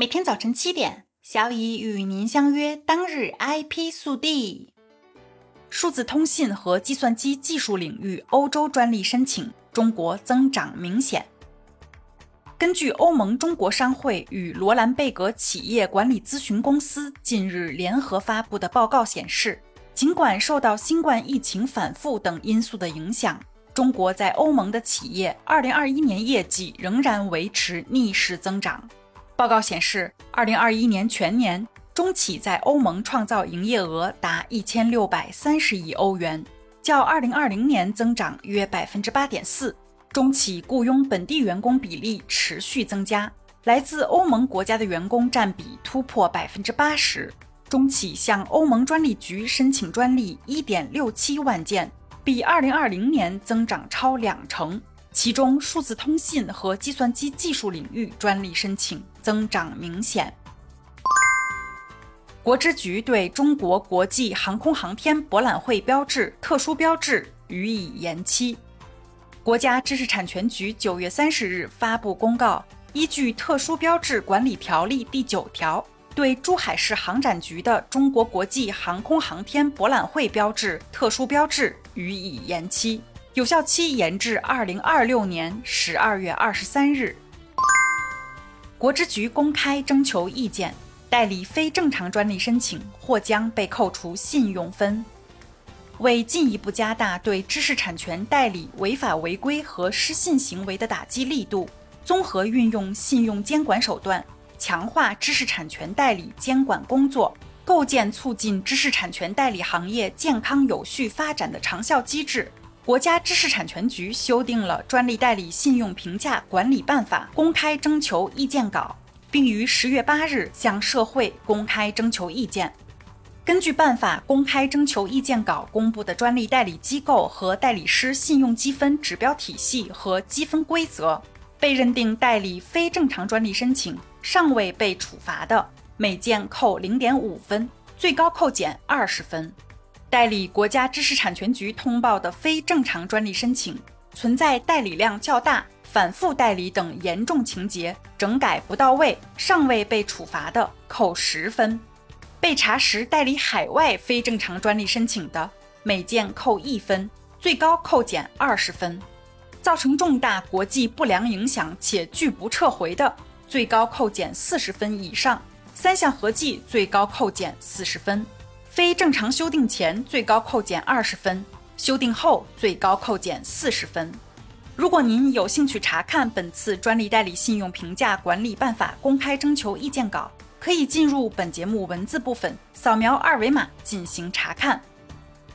[0.00, 2.74] 每天早晨七点，小乙与您相约。
[2.74, 4.72] 当日 IP 速递：
[5.68, 11.26] 数字通信和计算机技术领域欧洲专利申请，中国增长明显。
[12.56, 19.60] 根据欧盟中国商会与罗兰贝格企业管理咨询公司近日联合发布的报告显示，
[19.92, 23.38] 尽管受到新冠疫情反复等因素的影响，
[23.74, 28.88] 中国在欧盟的企业2021年业绩仍然维持逆势增长。
[29.40, 36.44] 报告显示，二零二一年全年中企在欧盟创造营业额达一千六百三十亿欧元，
[36.82, 39.74] 较二零二零年增长约百分之八点四。
[40.12, 43.32] 中企雇佣本地员工比例持续增加，
[43.64, 47.32] 来自欧盟国家的员工占比突破百分之八十。
[47.66, 51.90] 中企向欧盟专利局申请专利一点六七万件，
[52.22, 54.78] 比二零二零年增长超两成。
[55.12, 60.32] 其中，数字通信和计算机技术领域专利申请增长明显。
[62.42, 68.56] 国知局对中国国际航空航天博览会标志特殊标志予以延期。
[69.42, 75.84] 国家知识产权局九月三十日发布公告，依据《特殊标志管理条例》第九条，
[76.14, 83.02] 对珠海市航展局的中国国际航空航天博览会标志特殊标志予以延期。
[83.34, 87.14] 有效期延至二零二六年十二月二十三日。
[88.76, 90.74] 国知局公开征求意见，
[91.08, 95.04] 代理非正常专利申请或将被扣除信用分。
[95.98, 101.68] 为进一步加大对知识产权代理违法违规和失信行为的打击力度，
[102.04, 104.24] 综合运用信用监管手段，
[104.58, 107.32] 强化知识产权代理监管工作，
[107.64, 112.50] 构建促进知识产权代理行业健康有序发展的长效机制。
[112.84, 118.96] 国家知识产权局修订了《专利代理信用评价管理办法》公开征求意见稿，
[119.30, 122.72] 并于十月八日向社会公开征求意见。
[123.44, 131.20] 根据办法公开征求意见稿公布的专利代理机构和代理师信用积分指标体系和积分规则，
[131.58, 135.68] 被认定代理非正常专利申请尚未被处罚的，
[135.98, 137.68] 每件扣零点五分，
[137.98, 139.52] 最高扣减二十分。
[140.10, 143.78] 代理国家知识产权局通报的非正常专利申请，
[144.12, 151.78] 存在代理量较大、反复代理等严重情节，整改不到位，尚未被处罚的，扣十分；
[152.40, 155.48] 被查实代理海外非正常专利申请的，
[155.84, 158.98] 每件扣一分，最高扣减二十分；
[159.62, 163.14] 造成重大国际不良影响且拒不撤回的，
[163.46, 165.40] 最高扣减四十分以上，
[165.72, 168.26] 三项合计最高扣减四十分。
[168.70, 171.44] 非正常修订前最高扣减二十分，
[171.76, 174.12] 修订后最高扣减四十分。
[174.76, 184.80] 如果您有兴趣查看本次专利代理信用评价管理办法公开征求意见稿，可以进入本节目文字部分，扫描二维码进行查看。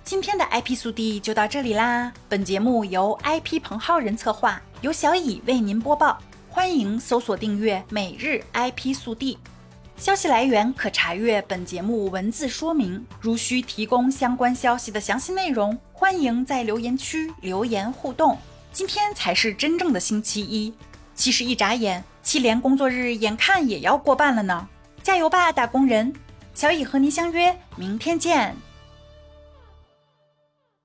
[0.03, 2.11] 今天的 IP 速递就到这里啦。
[2.27, 6.21] 本节目由 IP 彭浩人策划，由小乙为您播报。
[6.49, 9.37] 欢迎搜索订阅每日 IP 速递。
[9.97, 13.03] 消息来源可查阅本节目文字说明。
[13.21, 18.37] 如需提供相关消息的详细内容，欢迎在留言区留言互动。
[18.73, 20.73] 今天才是真正的星期一，
[21.15, 24.67] 其实一眨眼，七连工作日眼看也要过半了呢。
[25.01, 26.13] 加油吧，打工人！
[26.53, 28.55] 小乙和您相约明天见。